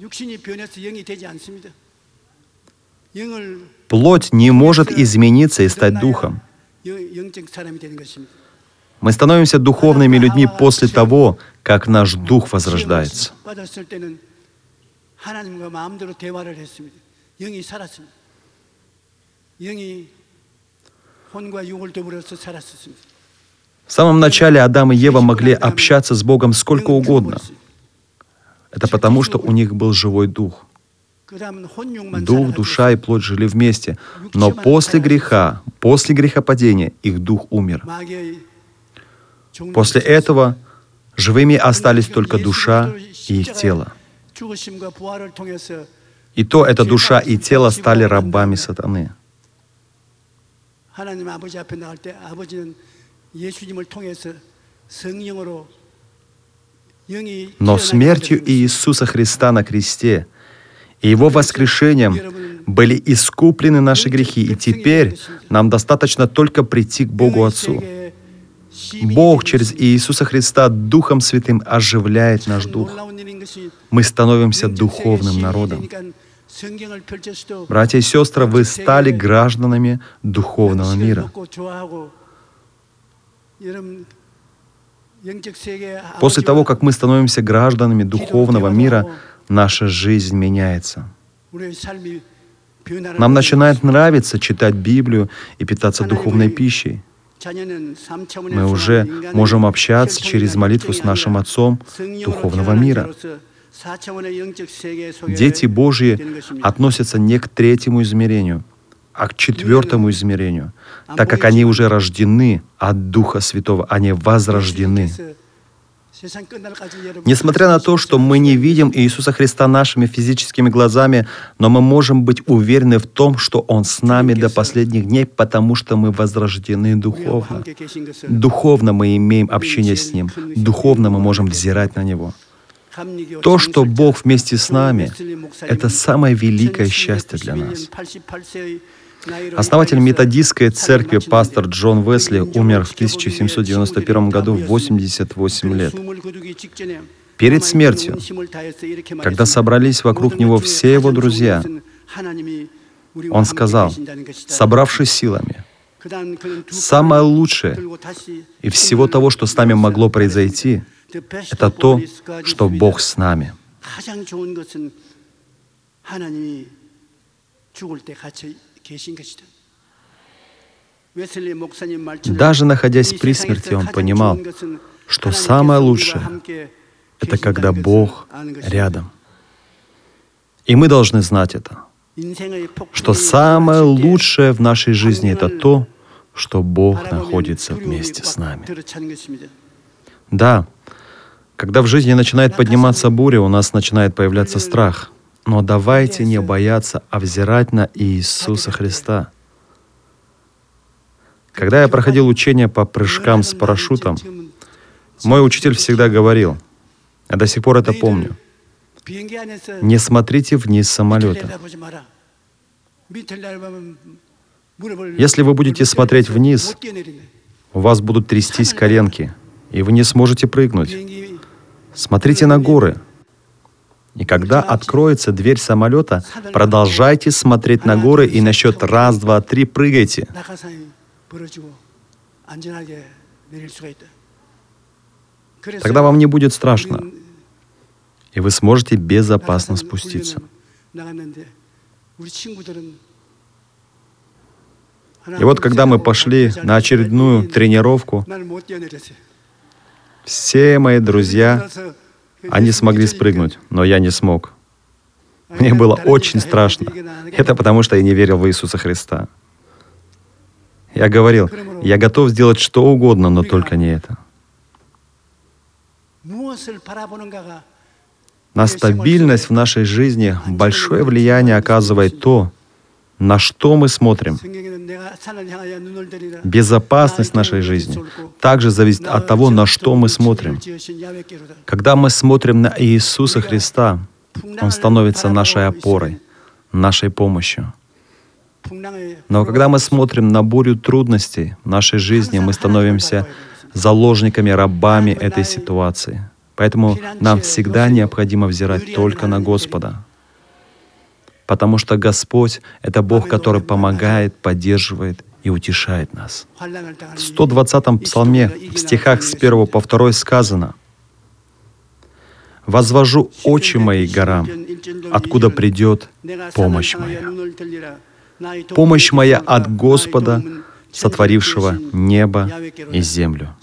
[3.88, 6.40] Плоть не может измениться и стать духом.
[9.00, 13.32] Мы становимся духовными людьми после того, как наш дух возрождается.
[23.86, 27.38] В самом начале Адам и Ева могли общаться с Богом сколько угодно—
[28.71, 30.65] Это потому, что у них был живой дух.
[31.25, 33.97] 그다음은 혼육만 Дух, душа и плоть жили вместе.
[34.33, 37.81] Но после греха, после грехопадения, их дух умер.
[37.85, 38.43] 마귀의
[39.51, 40.55] 종들이 После этого
[41.17, 42.93] живыми остались только душа
[43.27, 43.93] и их тело.
[44.33, 45.85] 죽으심과 부활을 통해서
[46.35, 49.09] И то эта душа и тело стали рабами сатаны.
[50.91, 52.75] 하나님 아버지 앞에 나갈 때 아버지는
[53.33, 54.31] 예수님을 통해서
[54.87, 55.78] 성령으로 영이
[57.58, 60.26] но смертью Иисуса Христа на кресте
[61.00, 62.18] и Его воскрешением
[62.66, 65.18] были искуплены наши грехи, и теперь
[65.48, 67.82] нам достаточно только прийти к Богу Отцу.
[69.02, 72.90] Бог через Иисуса Христа Духом Святым оживляет наш дух.
[73.90, 75.88] Мы становимся духовным народом.
[77.68, 81.30] Братья и сестры, вы стали гражданами духовного мира.
[86.20, 89.06] После того, как мы становимся гражданами духовного мира,
[89.48, 91.08] наша жизнь меняется.
[93.18, 95.28] Нам начинает нравиться читать Библию
[95.58, 97.02] и питаться духовной пищей.
[97.44, 101.80] Мы уже можем общаться через молитву с нашим Отцом
[102.24, 103.10] духовного мира.
[105.28, 108.64] Дети Божьи относятся не к третьему измерению,
[109.12, 110.72] а к четвертому измерению—
[111.16, 115.10] так как они уже рождены от Духа Святого, они возрождены.
[117.24, 121.26] Несмотря на то, что мы не видим Иисуса Христа нашими физическими глазами,
[121.58, 125.74] но мы можем быть уверены в том, что Он с нами до последних дней, потому
[125.74, 127.64] что мы возрождены духовно.
[128.28, 132.34] Духовно мы имеем общение с Ним, духовно мы можем взирать на Него.
[133.42, 135.12] То, что Бог вместе с нами,
[135.62, 137.88] это самое великое счастье для нас.
[139.56, 145.94] Основатель методистской церкви пастор Джон Весли умер в 1791 году в 88 лет.
[147.36, 148.18] Перед смертью,
[149.22, 151.62] когда собрались вокруг него все его друзья,
[153.30, 153.94] он сказал,
[154.46, 155.64] собравшись силами,
[156.70, 157.78] самое лучшее
[158.62, 160.82] и всего того, что с нами могло произойти,
[161.50, 162.00] это то,
[162.44, 163.52] что Бог с нами.
[172.24, 174.38] Даже находясь при смерти, он понимал,
[175.06, 176.40] что самое лучшее—
[177.20, 178.26] это когда Бог
[178.62, 179.10] рядом.
[180.66, 181.84] И мы должны знать это,
[182.92, 185.86] что самое лучшее в нашей жизни— это то,
[186.34, 188.66] что Бог находится вместе с нами.
[190.30, 190.66] Да,
[191.56, 195.10] когда в жизни начинает подниматься буря, у нас начинает появляться страх—
[195.46, 199.30] но давайте не бояться, а взирать на Иисуса Христа.
[201.52, 204.16] Когда я проходил учение по прыжкам с парашютом,
[205.24, 206.56] мой учитель всегда говорил,
[207.28, 208.36] я до сих пор это помню,
[209.82, 211.58] не смотрите вниз самолета.
[215.18, 216.76] Если вы будете смотреть вниз,
[217.72, 219.32] у вас будут трястись коленки,
[219.70, 220.96] и вы не сможете прыгнуть.
[221.92, 222.96] Смотрите на горы—
[224.14, 229.64] и когда откроется дверь самолета, продолжайте смотреть на горы и на счет раз, два, три
[229.64, 230.26] прыгайте.
[235.82, 237.04] Тогда вам не будет страшно,
[238.32, 240.42] и вы сможете безопасно спуститься.
[245.26, 248.26] И вот когда мы пошли на очередную тренировку,
[250.24, 251.68] все мои друзья
[252.48, 254.52] они смогли спрыгнуть, но я не смог.
[255.48, 256.92] Мне было очень страшно.
[257.32, 259.28] Это потому, что я не верил в Иисуса Христа.
[260.94, 261.50] Я говорил,
[261.82, 264.16] я готов сделать что угодно, но только не это.
[268.54, 272.52] На стабильность в нашей жизни большое влияние оказывает то,
[273.20, 274.38] на что мы смотрим.
[276.42, 278.02] Безопасность нашей жизни
[278.40, 280.58] также зависит от того, на что мы смотрим.
[281.66, 283.98] Когда мы смотрим на Иисуса Христа,
[284.62, 286.18] Он становится нашей опорой,
[286.72, 287.72] нашей помощью.
[289.28, 293.26] Но когда мы смотрим на бурю трудностей нашей жизни, мы становимся
[293.74, 296.22] заложниками, рабами этой ситуации.
[296.56, 300.04] Поэтому нам всегда необходимо взирать только на Господа,
[301.50, 306.46] Потому что Господь— это Бог, который помогает, поддерживает и утешает нас.
[306.60, 310.74] В 120-м псалме, в стихах с 1 по 2 сказано,
[312.66, 314.46] Возвожу очи мои горам,
[315.10, 316.08] откуда придет
[316.54, 317.20] помощь моя.
[318.68, 320.44] Помощь моя от Господа,
[320.92, 322.48] сотворившего небо
[322.92, 323.56] и землю.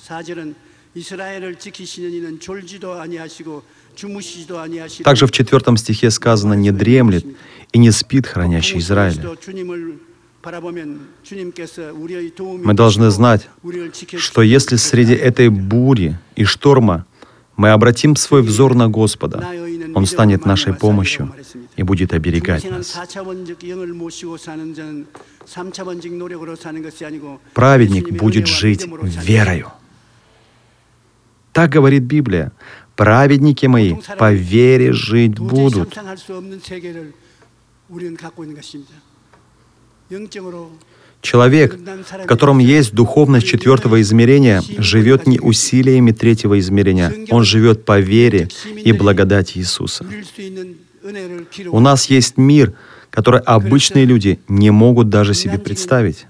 [5.03, 7.25] Также в четвертом стихе сказано «не дремлет
[7.73, 9.21] и не спит хранящий Израиль».
[12.63, 13.49] Мы должны знать,
[14.17, 17.05] что если среди этой бури и шторма
[17.55, 19.45] мы обратим свой взор на Господа,
[19.95, 21.33] Он станет нашей помощью
[21.75, 22.97] и будет оберегать нас.
[27.53, 29.71] Праведник будет жить верою.
[31.51, 32.51] Так говорит Библия.
[32.95, 35.97] Праведники мои по вере жить будут.
[41.21, 47.13] Человек, в котором есть духовность четвертого измерения, живет не усилиями третьего измерения.
[47.29, 48.49] Он живет по вере
[48.83, 50.05] и благодати Иисуса.
[51.71, 52.73] У нас есть мир,
[53.09, 56.27] который обычные люди не могут даже себе представить.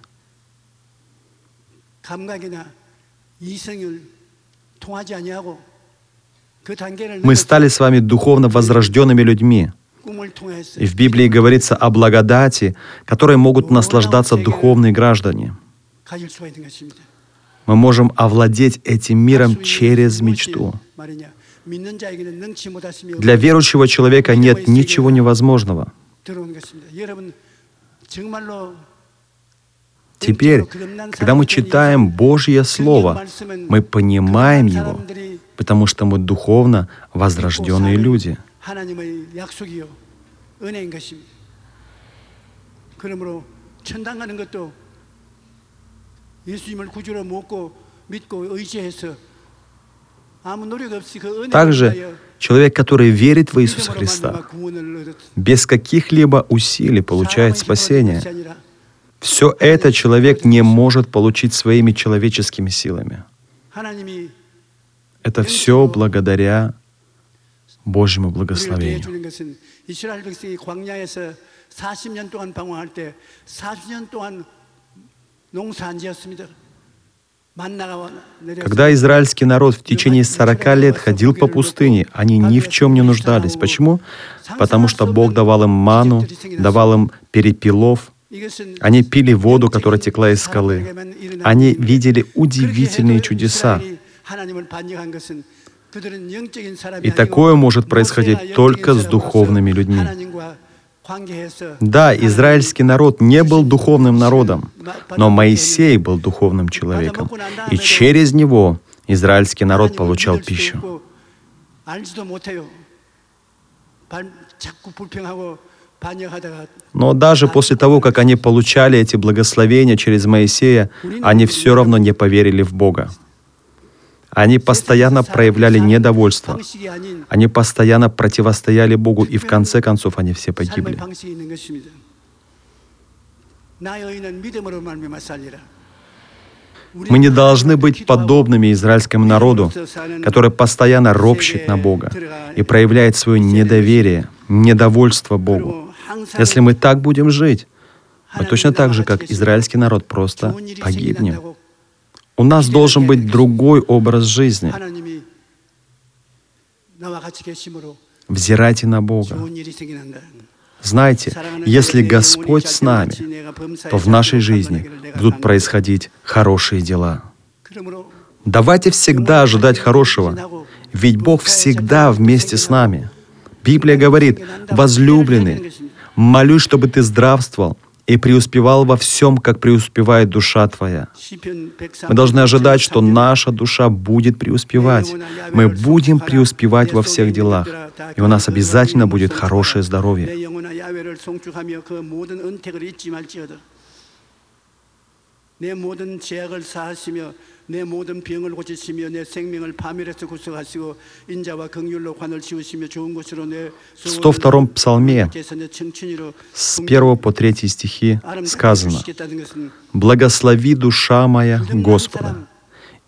[7.24, 9.72] Мы стали с вами духовно возрожденными людьми.
[10.76, 15.55] И в Библии говорится о благодати, которой могут наслаждаться духовные граждане.
[17.66, 20.74] Мы можем овладеть этим миром через мечту.
[21.66, 25.91] Для верующего человека нет ничего невозможного.
[30.20, 30.64] Теперь,
[31.12, 33.26] когда мы читаем Божье Слово,
[33.70, 34.99] мы понимаем его,
[35.58, 38.38] потому что мы духовно возрожденные люди.
[38.66, 39.89] 하나님의 약속이요
[40.62, 41.30] 은혜인 것입니다.
[42.99, 43.45] 그러므로
[43.83, 44.72] 천당 가는 것도
[46.47, 47.76] 예수님을 구주로 먹고
[48.07, 49.16] 믿고 의지해서
[50.43, 54.45] 아무 노력 없이 그 은혜를 Также человек, который верит в Иисуса Христа,
[55.37, 58.20] без каких-либо усилий получает спасение.
[59.20, 63.22] Все это человек не может получить своими человеческими силами.
[65.22, 66.74] Это все благодаря
[67.88, 69.32] Божьему благословению.
[78.62, 83.02] Когда израильский народ в течение 40 лет ходил по пустыне, они ни в чем не
[83.02, 83.56] нуждались.
[83.56, 84.00] Почему?
[84.60, 86.28] Потому что Бог давал им ману,
[86.60, 88.12] давал им перепелов,
[88.82, 90.94] они пили воду, которая текла из скалы.
[91.44, 93.82] Они видели удивительные чудеса.
[97.04, 100.02] И такое может происходить только с духовными людьми.
[101.80, 104.72] Да, израильский народ не был духовным народом,
[105.16, 107.30] но Моисей был духовным человеком,
[107.72, 111.02] и через него израильский народ получал пищу.
[116.93, 120.89] Но даже после того, как они получали эти благословения через Моисея,
[121.22, 123.10] они все равно не поверили в Бога.
[124.38, 126.60] Они постоянно проявляли недовольство.
[127.28, 131.00] Они постоянно противостояли Богу, и в конце концов они все погибли.
[137.10, 139.72] Мы не должны быть подобными израильскому народу,
[140.24, 142.12] который постоянно ропщет на Бога
[142.56, 145.92] и проявляет свое недоверие, недовольство Богу.
[146.38, 147.66] Если мы так будем жить,
[148.38, 151.57] мы точно так же, как израильский народ, просто погибнем.
[152.38, 154.72] У нас должен быть другой образ жизни.
[158.28, 159.38] Взирайте на Бога.
[160.84, 161.36] Знаете,
[161.66, 163.12] если Господь с нами,
[163.90, 167.24] то в нашей жизни будут происходить хорошие дела.
[168.46, 173.10] Давайте всегда ожидать хорошего, ведь Бог всегда вместе с нами.
[173.64, 175.74] Библия говорит, возлюбленный,
[176.16, 177.78] молюсь, чтобы ты здравствовал,
[178.08, 181.10] и преуспевал во всем, как преуспевает душа твоя.
[182.10, 185.14] Мы должны ожидать, что наша душа будет преуспевать.
[185.51, 187.68] Мы будем преуспевать во всех делах,
[188.16, 190.28] и у нас обязательно будет хорошее здоровье.
[195.59, 195.74] 내
[197.85, 200.97] 모든 병을 고치시며 내 생명을 파멸해서 구속하시고
[201.28, 205.30] 인자와 긍휼로 관을 지우시며 좋은 곳으로 내 В 102 псалме
[206.53, 208.99] с 1 по 3 стихи сказано
[209.93, 212.49] «Благослови душа моя Господа,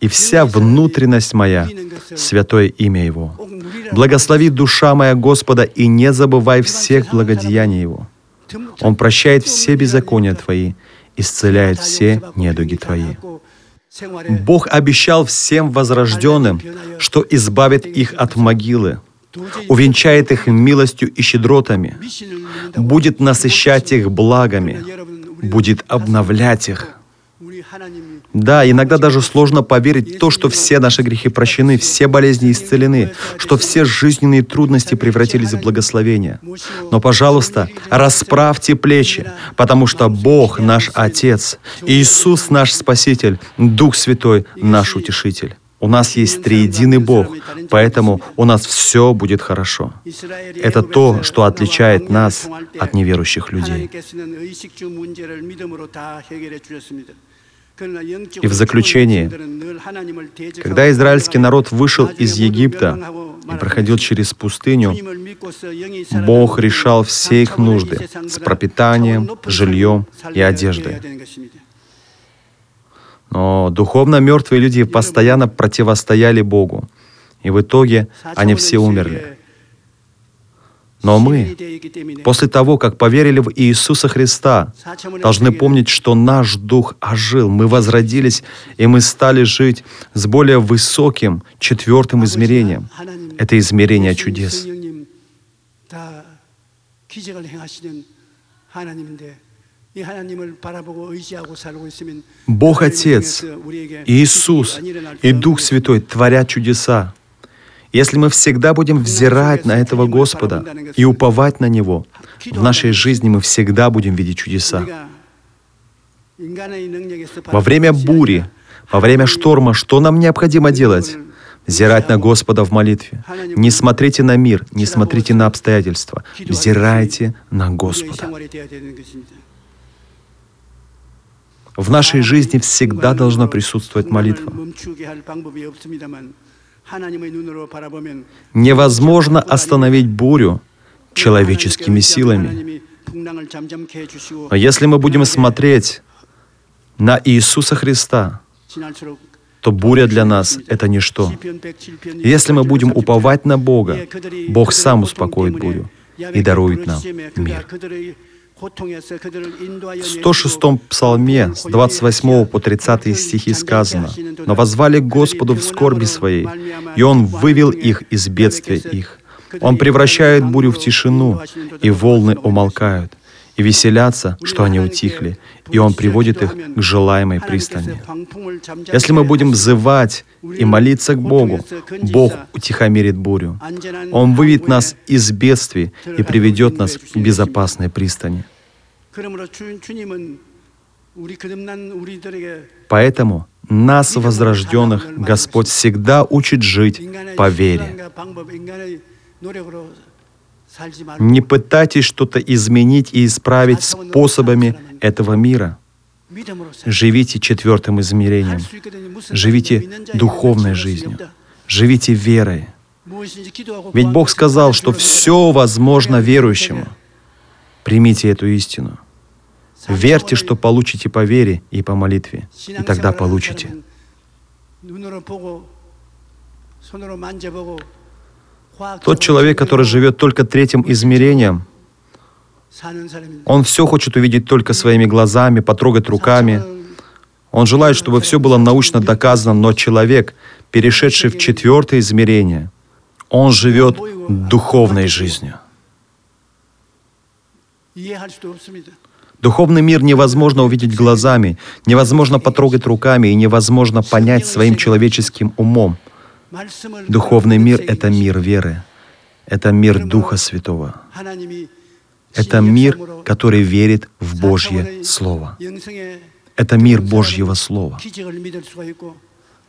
[0.01, 1.69] и вся внутренность моя,
[2.15, 3.37] святое имя Его.
[3.93, 8.07] Благослови душа моя Господа, и не забывай всех благодеяний Его.
[8.81, 10.75] Он прощает все беззакония Твои,
[11.20, 13.16] исцеляет все недуги Твои.
[14.30, 16.62] Бог обещал всем возрожденным,
[17.00, 19.00] что избавит их от могилы.
[19.68, 21.98] увенчает их милостью и щедротами,
[22.76, 24.84] будет насыщать их благами,
[25.44, 26.98] будет обновлять их.
[28.34, 33.14] Да, иногда даже сложно поверить в то, что все наши грехи прощены, все болезни исцелены,
[33.38, 36.40] что все жизненные трудности превратились в благословение.
[36.92, 41.58] Но, пожалуйста, расправьте плечи, потому что Бог наш Отец,
[41.88, 45.56] Иисус наш Спаситель, Дух Святой наш Утешитель.
[45.82, 47.28] У нас есть триединый Бог,
[47.70, 49.94] поэтому у нас все будет хорошо.
[50.56, 53.90] Это то, что отличает нас от неверующих людей.
[57.80, 59.30] И в заключение,
[60.62, 63.00] когда израильский народ вышел из Египта
[63.46, 64.96] и проходил через пустыню,
[66.26, 70.98] Бог решал все их нужды с пропитанием, жильем и одеждой.
[73.32, 76.90] Но духовно мертвые люди постоянно противостояли Богу,
[77.44, 79.39] и в итоге они все умерли.
[81.02, 81.56] Но мы,
[82.24, 84.74] после того, как поверили в Иисуса Христа,
[85.22, 88.44] должны помнить, что наш дух ожил, мы возродились,
[88.78, 89.84] и мы стали жить
[90.14, 92.90] с более высоким четвертым измерением.
[93.38, 94.68] Это измерение чудес.
[102.48, 103.44] Бог Отец,
[104.06, 104.80] Иисус
[105.22, 107.14] и Дух Святой творят чудеса.
[107.92, 110.64] Если мы всегда будем взирать на этого Господа
[110.96, 112.06] и уповать на Него,
[112.52, 114.86] в нашей жизни мы всегда будем видеть чудеса.
[116.38, 118.46] Во время бури,
[118.92, 121.18] во время шторма, что нам необходимо делать?
[121.66, 123.24] Взирать на Господа в молитве.
[123.56, 126.24] Не смотрите на мир, не смотрите на обстоятельства.
[126.40, 128.30] Взирайте на Господа.
[131.76, 134.52] В нашей жизни всегда должна присутствовать молитва.
[138.54, 140.62] Невозможно остановить бурю
[141.14, 142.82] человеческими силами.
[144.50, 146.02] Но если мы будем смотреть
[146.98, 148.42] на Иисуса Христа,
[149.62, 151.32] то буря для нас— это ничто.
[152.04, 154.08] Если мы будем уповать на Бога,
[154.50, 157.02] Бог сам успокоит бурю и дарует нам
[157.36, 157.66] мир.
[158.60, 164.10] В 106-м псалме с 28 по 30 стихи сказано,
[164.46, 166.48] «Но возвали Господу в скорби своей,
[166.98, 169.20] и Он вывел их из бедствия их.
[169.62, 171.40] Он превращает бурю в тишину,
[171.82, 173.14] и волны умолкают
[173.60, 175.38] и веселятся, что они утихли,
[175.70, 178.02] и Он приводит их к желаемой пристани.
[178.94, 181.60] Если мы будем взывать и молиться к Богу,
[182.02, 183.60] Бог утихомирит бурю.
[184.14, 188.46] Он выведет нас из бедствий и приведет нас к безопасной пристани.
[192.88, 197.02] Поэтому нас, возрожденных, Господь всегда учит жить
[197.36, 198.10] по вере.
[201.20, 205.78] Не пытайтесь что-то изменить и исправить способами этого мира.
[206.86, 208.60] Живите четвертым измерением.
[209.30, 211.18] Живите духовной жизнью.
[211.68, 212.68] Живите верой.
[213.94, 216.88] Ведь Бог сказал, что все возможно верующему.
[217.84, 219.00] Примите эту истину.
[219.88, 223.76] Верьте, что получите по вере и по молитве, и тогда получите.
[229.04, 231.66] Тот человек, который живет только третьим измерением,
[233.46, 236.62] он все хочет увидеть только своими глазами, потрогать руками.
[237.52, 240.34] Он желает, чтобы все было научно доказано, но человек,
[240.72, 242.72] перешедший в четвертое измерение,
[243.30, 243.98] он живет
[244.30, 245.56] духовной жизнью.
[249.42, 255.98] Духовный мир невозможно увидеть глазами, невозможно потрогать руками и невозможно понять своим человеческим умом–
[257.08, 258.84] Духовный мир— это мир веры,
[259.46, 261.02] это мир Духа Святого.
[262.34, 265.58] Это мир, который верит в Божье Слово.
[266.56, 268.00] Это мир Божьего Слова.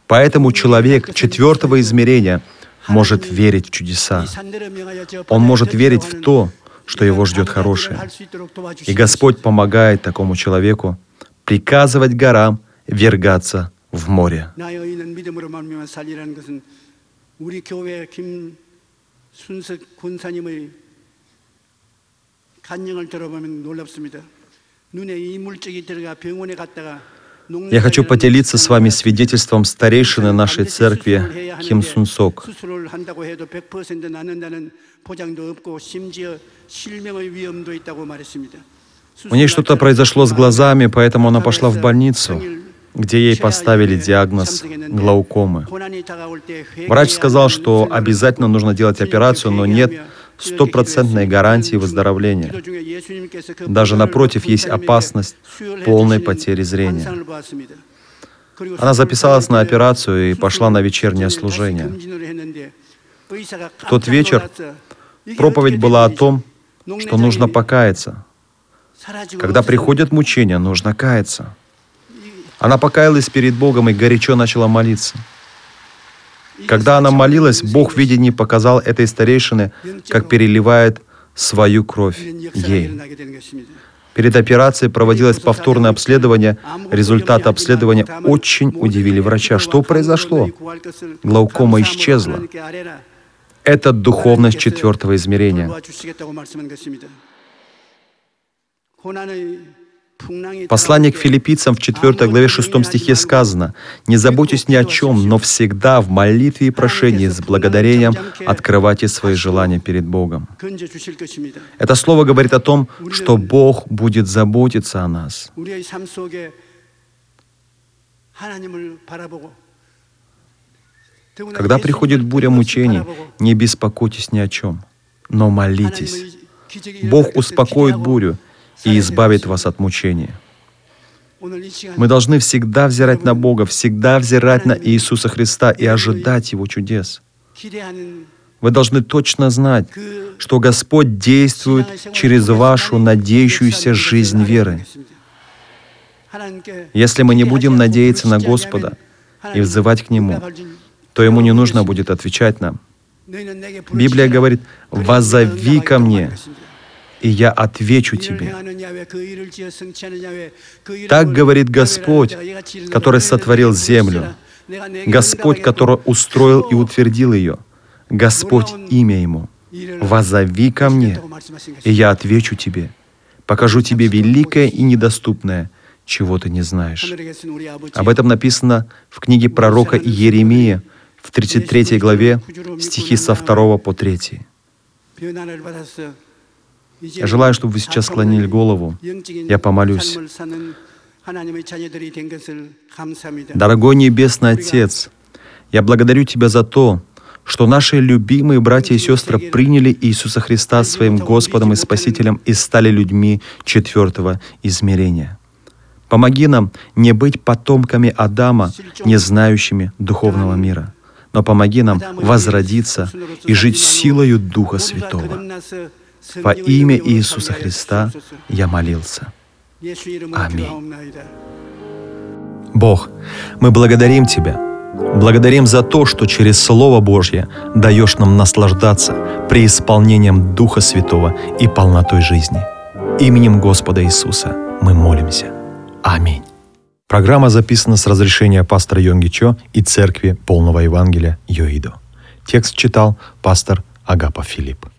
[0.06, 2.42] Поэтому человек четвертого измерения
[2.88, 4.26] может верить в чудеса.
[5.28, 6.50] Он может верить в то,
[6.84, 7.98] что его ждет хорошее.
[8.86, 10.98] И Господь помогает такому человеку
[11.44, 14.52] приказывать горам вергаться в море.
[27.70, 32.48] Я хочу поделиться с вами свидетельством старейшины нашей церкви Ким Сун Сок.
[39.30, 42.40] У нее что-то произошло с глазами, поэтому она пошла в больницу
[42.94, 45.66] где ей поставили диагноз глаукомы.
[46.88, 49.92] Врач сказал, что обязательно нужно делать операцию, но нет
[50.38, 52.52] стопроцентной гарантии выздоровления.
[53.66, 55.36] Даже напротив, есть опасность
[55.84, 57.08] полной потери зрения.
[58.78, 61.90] Она записалась на операцию и пошла на вечернее служение.
[63.28, 64.50] В тот вечер
[65.36, 66.42] проповедь была о том,
[66.98, 68.24] что нужно покаяться.
[69.38, 71.54] Когда приходят мучения, нужно каяться.
[72.60, 75.16] Она покаялась перед Богом и горячо начала молиться.
[76.68, 79.72] Когда она молилась, Бог в видении показал этой старейшине,
[80.08, 81.00] как переливает
[81.34, 82.18] свою кровь
[82.54, 83.00] ей.
[84.12, 86.58] Перед операцией проводилось повторное обследование.
[86.90, 89.58] Результаты обследования очень удивили врача.
[89.58, 90.50] Что произошло?
[91.22, 92.40] Глаукома исчезла.
[93.64, 95.70] Это духовность четвертого измерения.
[100.68, 103.74] Послание к филиппийцам в 4 главе 6 стихе сказано,
[104.06, 108.14] «Не заботьтесь ни о чем, но всегда в молитве и прошении с благодарением
[108.46, 110.48] открывайте свои желания перед Богом».
[111.78, 115.52] Это слово говорит о том, что Бог будет заботиться о нас.
[121.54, 123.02] Когда приходит буря мучений,
[123.38, 124.82] не беспокойтесь ни о чем,
[125.28, 126.36] но молитесь.
[127.02, 128.36] Бог успокоит бурю,
[128.84, 130.34] и избавит вас от мучения.
[131.40, 137.22] Мы должны всегда взирать на Бога, всегда взирать на Иисуса Христа и ожидать Его чудес.
[138.60, 139.86] Вы должны точно знать,
[140.38, 144.86] что Господь действует через вашу надеющуюся жизнь веры.
[146.92, 148.98] Если мы не будем надеяться на Господа
[149.54, 150.42] и взывать к Нему,
[151.14, 152.80] то Ему не нужно будет отвечать нам.
[153.26, 154.60] Библия говорит,
[154.90, 156.36] «Возови ко мне,
[157.20, 158.54] и я отвечу тебе.
[161.08, 162.36] Так говорит Господь,
[162.90, 164.34] который сотворил землю,
[165.06, 167.58] Господь, который устроил и утвердил ее,
[168.08, 169.48] Господь имя Ему.
[170.00, 171.20] «Возови ко мне,
[171.84, 172.90] и я отвечу тебе,
[173.46, 175.70] покажу тебе великое и недоступное,
[176.04, 177.14] чего ты не знаешь».
[177.94, 180.82] Об этом написано в книге пророка Иеремия
[181.22, 182.40] в 33 главе,
[182.80, 184.40] стихи со 2 по 3.
[187.00, 188.96] Я желаю, чтобы вы сейчас склонили голову.
[189.02, 190.18] Я помолюсь.
[193.54, 195.10] Дорогой Небесный Отец,
[195.72, 197.02] я благодарю Тебя за то,
[197.44, 202.90] что наши любимые братья и сестры приняли Иисуса Христа своим Господом и Спасителем и стали
[202.90, 205.38] людьми четвертого измерения.
[206.08, 208.72] Помоги нам не быть потомками Адама,
[209.04, 210.94] не знающими духовного мира,
[211.32, 213.10] но помоги нам возродиться
[213.44, 215.40] и жить силою Духа Святого.
[216.36, 218.10] Во имя Иисуса Христа
[218.48, 219.32] я молился.
[220.34, 221.14] Аминь.
[222.74, 223.10] Бог,
[223.60, 224.58] мы благодарим Тебя.
[225.14, 229.14] Благодарим за то, что через Слово Божье даешь нам наслаждаться
[229.48, 232.60] при исполнением Духа Святого и полнотой жизни.
[233.18, 235.46] Именем Господа Иисуса мы молимся.
[236.02, 236.42] Аминь.
[237.08, 241.94] Программа записана с разрешения пастора Йонги Чо и Церкви Полного Евангелия Йоидо.
[242.46, 244.89] Текст читал пастор Агапа Филипп.